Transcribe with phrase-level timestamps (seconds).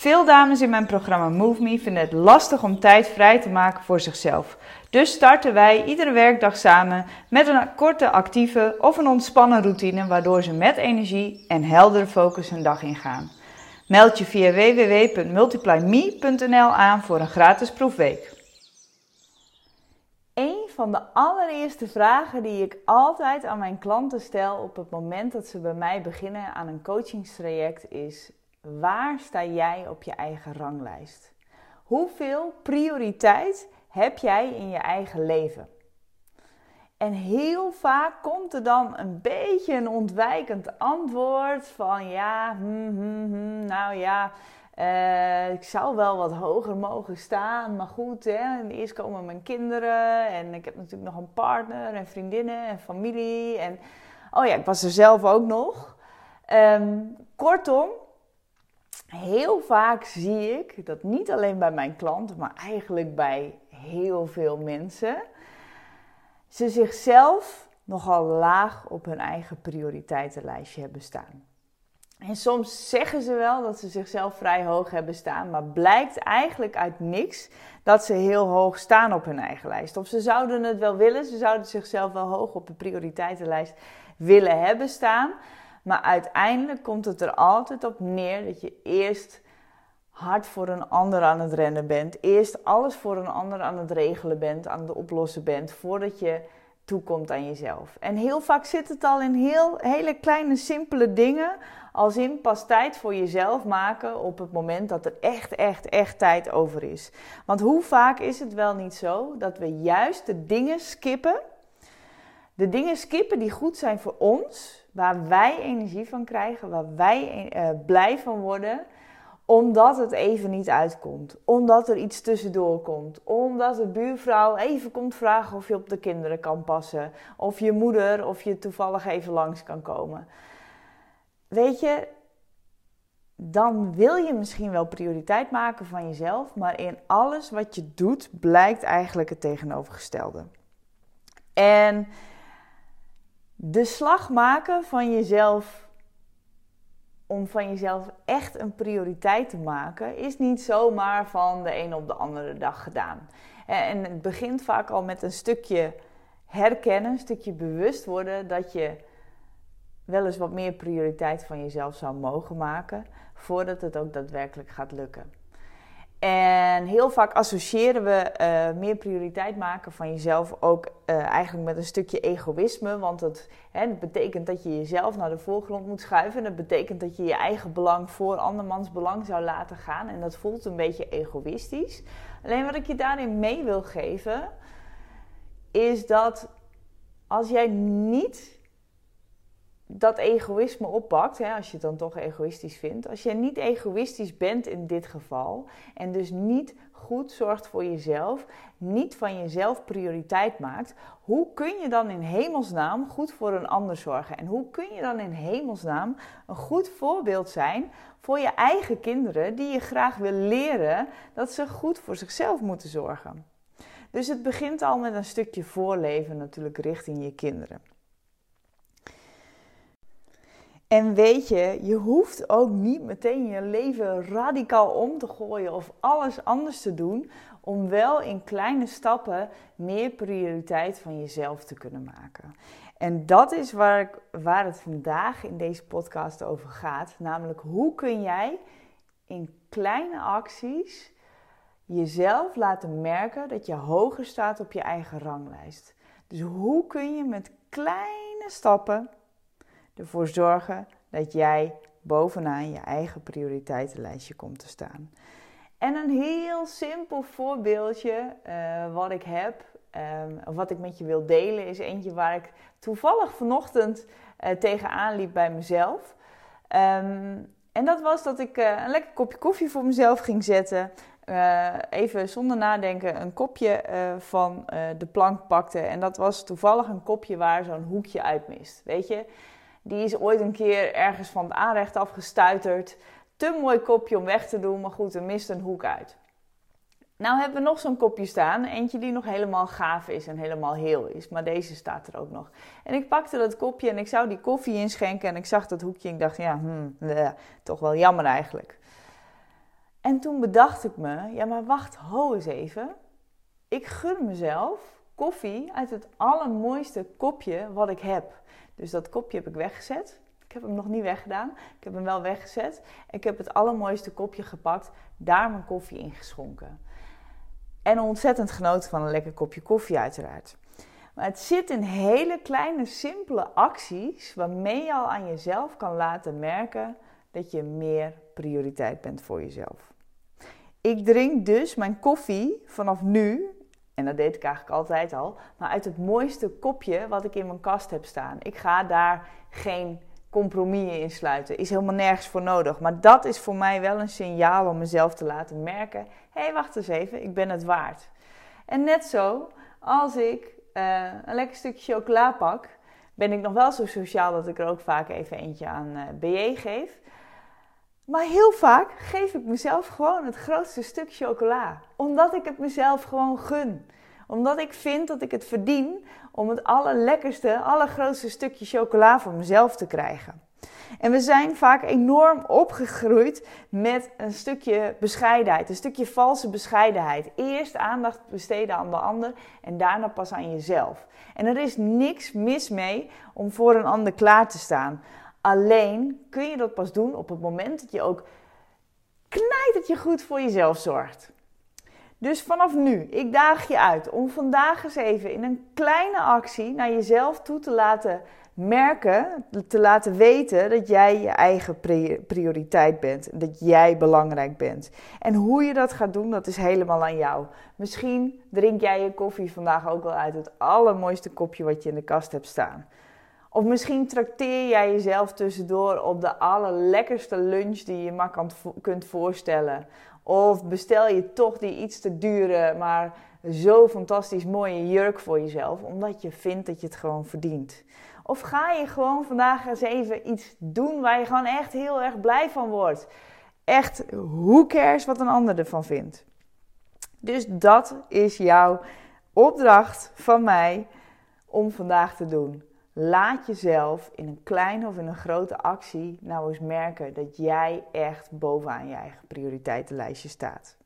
[0.00, 3.82] Veel dames in mijn programma Move Me vinden het lastig om tijd vrij te maken
[3.82, 4.58] voor zichzelf.
[4.90, 10.42] Dus starten wij iedere werkdag samen met een korte actieve of een ontspannen routine waardoor
[10.42, 13.30] ze met energie en heldere focus hun dag ingaan.
[13.88, 18.32] Meld je via www.multiplyme.nl aan voor een gratis proefweek.
[20.34, 25.32] Een van de allereerste vragen die ik altijd aan mijn klanten stel op het moment
[25.32, 30.52] dat ze bij mij beginnen aan een coachingstraject is: waar sta jij op je eigen
[30.52, 31.32] ranglijst?
[31.84, 35.68] Hoeveel prioriteit heb jij in je eigen leven?
[36.96, 43.32] En heel vaak komt er dan een beetje een ontwijkend antwoord van ja, hmm, hmm,
[43.32, 44.30] hmm, nou ja,
[44.78, 50.28] uh, ik zou wel wat hoger mogen staan, maar goed, hè, eerst komen mijn kinderen
[50.28, 53.78] en ik heb natuurlijk nog een partner en vriendinnen en familie en
[54.30, 55.96] oh ja, ik was er zelf ook nog.
[56.52, 57.88] Um, kortom,
[59.10, 64.56] heel vaak zie ik dat niet alleen bij mijn klanten, maar eigenlijk bij heel veel
[64.56, 65.22] mensen,
[66.48, 71.44] ze zichzelf nogal laag op hun eigen prioriteitenlijstje hebben staan.
[72.18, 76.76] En soms zeggen ze wel dat ze zichzelf vrij hoog hebben staan, maar blijkt eigenlijk
[76.76, 77.50] uit niks
[77.82, 79.96] dat ze heel hoog staan op hun eigen lijst.
[79.96, 83.74] Of ze zouden het wel willen, ze zouden zichzelf wel hoog op de prioriteitenlijst
[84.16, 85.32] willen hebben staan.
[85.82, 89.40] Maar uiteindelijk komt het er altijd op neer dat je eerst
[90.10, 92.22] hard voor een ander aan het rennen bent.
[92.22, 96.40] Eerst alles voor een ander aan het regelen bent, aan het oplossen bent, voordat je
[96.84, 97.96] toekomt aan jezelf.
[98.00, 101.56] En heel vaak zit het al in heel, hele kleine, simpele dingen.
[101.92, 106.18] Als in pas tijd voor jezelf maken op het moment dat er echt, echt, echt
[106.18, 107.12] tijd over is.
[107.46, 111.40] Want hoe vaak is het wel niet zo dat we juist de dingen skippen.
[112.54, 117.52] De dingen skippen die goed zijn voor ons, waar wij energie van krijgen, waar wij
[117.56, 118.86] uh, blij van worden
[119.50, 121.36] omdat het even niet uitkomt.
[121.44, 123.20] Omdat er iets tussendoor komt.
[123.24, 127.12] Omdat de buurvrouw even komt vragen of je op de kinderen kan passen.
[127.36, 130.26] Of je moeder of je toevallig even langs kan komen.
[131.48, 132.08] Weet je,
[133.36, 136.54] dan wil je misschien wel prioriteit maken van jezelf.
[136.54, 140.44] Maar in alles wat je doet blijkt eigenlijk het tegenovergestelde.
[141.52, 142.06] En
[143.62, 145.88] de slag maken van jezelf
[147.26, 152.06] om van jezelf echt een prioriteit te maken, is niet zomaar van de een op
[152.06, 153.28] de andere dag gedaan.
[153.66, 155.94] En het begint vaak al met een stukje
[156.46, 158.96] herkennen, een stukje bewust worden dat je
[160.04, 164.92] wel eens wat meer prioriteit van jezelf zou mogen maken, voordat het ook daadwerkelijk gaat
[164.92, 165.39] lukken.
[166.20, 171.76] En heel vaak associëren we uh, meer prioriteit maken van jezelf ook uh, eigenlijk met
[171.76, 172.98] een stukje egoïsme.
[172.98, 176.38] Want het, hè, dat betekent dat je jezelf naar de voorgrond moet schuiven.
[176.38, 180.08] En dat betekent dat je je eigen belang voor andermans belang zou laten gaan.
[180.08, 182.02] En dat voelt een beetje egoïstisch.
[182.44, 184.48] Alleen wat ik je daarin mee wil geven,
[185.70, 186.48] is dat
[187.26, 188.59] als jij niet
[189.92, 194.36] dat egoïsme oppakt, hè, als je het dan toch egoïstisch vindt, als je niet egoïstisch
[194.36, 198.46] bent in dit geval en dus niet goed zorgt voor jezelf,
[198.76, 203.96] niet van jezelf prioriteit maakt, hoe kun je dan in hemelsnaam goed voor een ander
[203.96, 204.36] zorgen?
[204.36, 207.90] En hoe kun je dan in hemelsnaam een goed voorbeeld zijn
[208.20, 212.88] voor je eigen kinderen die je graag wil leren dat ze goed voor zichzelf moeten
[212.88, 213.46] zorgen?
[214.10, 217.89] Dus het begint al met een stukje voorleven natuurlijk richting je kinderen.
[220.90, 225.92] En weet je, je hoeft ook niet meteen je leven radicaal om te gooien of
[226.00, 227.30] alles anders te doen
[227.60, 232.54] om wel in kleine stappen meer prioriteit van jezelf te kunnen maken.
[232.96, 237.14] En dat is waar, ik, waar het vandaag in deze podcast over gaat.
[237.18, 238.58] Namelijk, hoe kun jij
[239.26, 241.12] in kleine acties
[241.84, 245.94] jezelf laten merken dat je hoger staat op je eigen ranglijst.
[246.26, 249.10] Dus hoe kun je met kleine stappen
[249.96, 255.10] ervoor zorgen dat jij bovenaan je eigen prioriteitenlijstje komt te staan.
[255.78, 259.64] En een heel simpel voorbeeldje uh, wat ik heb,
[260.24, 264.06] um, wat ik met je wil delen, is eentje waar ik toevallig vanochtend
[264.44, 266.16] uh, tegenaan liep bij mezelf.
[266.68, 270.90] Um, En dat was dat ik uh, een lekker kopje koffie voor mezelf ging zetten.
[271.90, 273.82] Even zonder nadenken een kopje
[274.18, 274.64] van
[274.98, 275.78] de plank pakte.
[275.78, 278.82] En dat was toevallig een kopje waar zo'n hoekje uit mist.
[278.84, 279.24] Weet je,
[279.82, 282.96] die is ooit een keer ergens van het aanrecht afgestuiterd.
[283.36, 286.16] Te mooi kopje om weg te doen, maar goed, er mist een hoek uit.
[287.16, 288.64] Nou hebben we nog zo'n kopje staan.
[288.64, 291.28] Eentje die nog helemaal gaaf is en helemaal heel is.
[291.28, 292.50] Maar deze staat er ook nog.
[292.84, 295.28] En ik pakte dat kopje en ik zou die koffie inschenken.
[295.28, 296.96] En ik zag dat hoekje en ik dacht, ja, hmm,
[297.62, 298.78] toch wel jammer eigenlijk.
[300.00, 302.94] En toen bedacht ik me, ja maar wacht, ho eens even.
[303.68, 308.39] Ik gun mezelf koffie uit het allermooiste kopje wat ik heb.
[308.80, 310.20] Dus dat kopje heb ik weggezet.
[310.44, 311.50] Ik heb hem nog niet weggedaan.
[311.78, 312.82] Ik heb hem wel weggezet.
[313.10, 316.80] Ik heb het allermooiste kopje gepakt, daar mijn koffie in geschonken.
[317.82, 320.56] En ontzettend genoten van een lekker kopje koffie uiteraard.
[321.14, 326.38] Maar het zit in hele kleine, simpele acties waarmee je al aan jezelf kan laten
[326.38, 326.96] merken
[327.30, 329.92] dat je meer prioriteit bent voor jezelf.
[330.80, 333.59] Ik drink dus mijn koffie vanaf nu,
[333.94, 337.46] en dat deed ik eigenlijk altijd al, maar uit het mooiste kopje wat ik in
[337.46, 338.36] mijn kast heb staan.
[338.42, 340.00] Ik ga daar geen
[340.30, 341.56] compromis in sluiten.
[341.56, 342.80] Is helemaal nergens voor nodig.
[342.80, 346.52] Maar dat is voor mij wel een signaal om mezelf te laten merken: hé, hey,
[346.52, 348.08] wacht eens even, ik ben het waard.
[348.66, 349.48] En net zo,
[349.78, 352.68] als ik uh, een lekker stukje chocola pak,
[353.14, 356.08] ben ik nog wel zo sociaal dat ik er ook vaak even eentje aan uh,
[356.08, 356.98] eh, BJ geef.
[358.10, 361.80] Maar heel vaak geef ik mezelf gewoon het grootste stuk chocola.
[361.96, 363.86] Omdat ik het mezelf gewoon gun.
[364.26, 369.76] Omdat ik vind dat ik het verdien om het allerlekkerste, allergrootste stukje chocola voor mezelf
[369.76, 370.42] te krijgen.
[371.00, 377.30] En we zijn vaak enorm opgegroeid met een stukje bescheidenheid, een stukje valse bescheidenheid.
[377.36, 381.06] Eerst aandacht besteden aan de ander en daarna pas aan jezelf.
[381.34, 385.02] En er is niks mis mee om voor een ander klaar te staan.
[385.40, 388.22] Alleen kun je dat pas doen op het moment dat je ook
[389.28, 391.30] knijt dat je goed voor jezelf zorgt.
[392.18, 396.72] Dus vanaf nu, ik daag je uit om vandaag eens even in een kleine actie
[396.72, 398.22] naar jezelf toe te laten
[398.54, 401.80] merken, te laten weten dat jij je eigen
[402.26, 403.40] prioriteit bent.
[403.40, 404.90] Dat jij belangrijk bent.
[405.18, 407.46] En hoe je dat gaat doen, dat is helemaal aan jou.
[407.76, 411.94] Misschien drink jij je koffie vandaag ook wel uit het allermooiste kopje wat je in
[411.94, 412.86] de kast hebt staan.
[413.52, 418.50] Of misschien trakteer jij jezelf tussendoor op de allerlekkerste lunch die je maar kan,
[418.80, 419.86] kunt voorstellen.
[420.22, 423.14] Of bestel je toch die iets te dure, maar
[423.50, 427.84] zo fantastisch mooie jurk voor jezelf, omdat je vindt dat je het gewoon verdient.
[428.22, 432.20] Of ga je gewoon vandaag eens even iets doen waar je gewoon echt heel erg
[432.20, 433.06] blij van wordt.
[433.64, 436.24] Echt, hoe cares wat een ander ervan vindt.
[437.18, 438.80] Dus dat is jouw
[439.32, 440.86] opdracht van mij
[441.46, 442.69] om vandaag te doen.
[442.92, 447.84] Laat jezelf in een kleine of in een grote actie nou eens merken dat jij
[447.92, 450.76] echt bovenaan je eigen prioriteitenlijstje staat.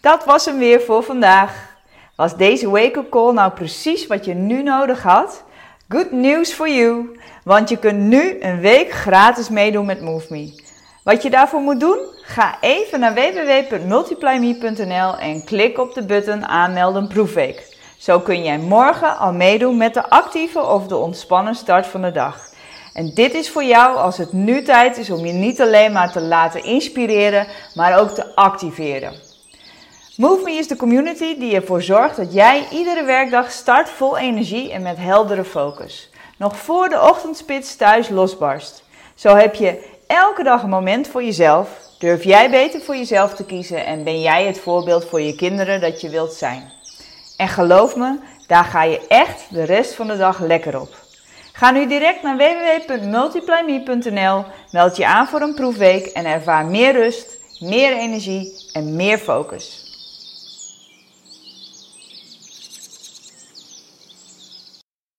[0.00, 1.80] Dat was hem weer voor vandaag.
[2.16, 5.44] Was deze wake-up call nou precies wat je nu nodig had?
[5.88, 10.60] Good news for you, want je kunt nu een week gratis meedoen met MoveMe.
[11.04, 11.98] Wat je daarvoor moet doen?
[12.22, 17.71] Ga even naar www.multiplyme.nl en klik op de button aanmelden proefweek.
[18.02, 22.12] Zo kun jij morgen al meedoen met de actieve of de ontspannen start van de
[22.12, 22.50] dag.
[22.92, 26.12] En dit is voor jou als het nu tijd is om je niet alleen maar
[26.12, 29.12] te laten inspireren, maar ook te activeren.
[30.16, 34.82] MoveMe is de community die ervoor zorgt dat jij iedere werkdag start vol energie en
[34.82, 36.10] met heldere focus.
[36.38, 38.84] Nog voor de ochtendspits thuis losbarst.
[39.14, 41.68] Zo heb je elke dag een moment voor jezelf.
[41.98, 45.80] Durf jij beter voor jezelf te kiezen en ben jij het voorbeeld voor je kinderen
[45.80, 46.80] dat je wilt zijn.
[47.42, 50.96] En geloof me, daar ga je echt de rest van de dag lekker op.
[51.52, 57.38] Ga nu direct naar www.multiplyme.nl, meld je aan voor een proefweek en ervaar meer rust,
[57.60, 59.81] meer energie en meer focus.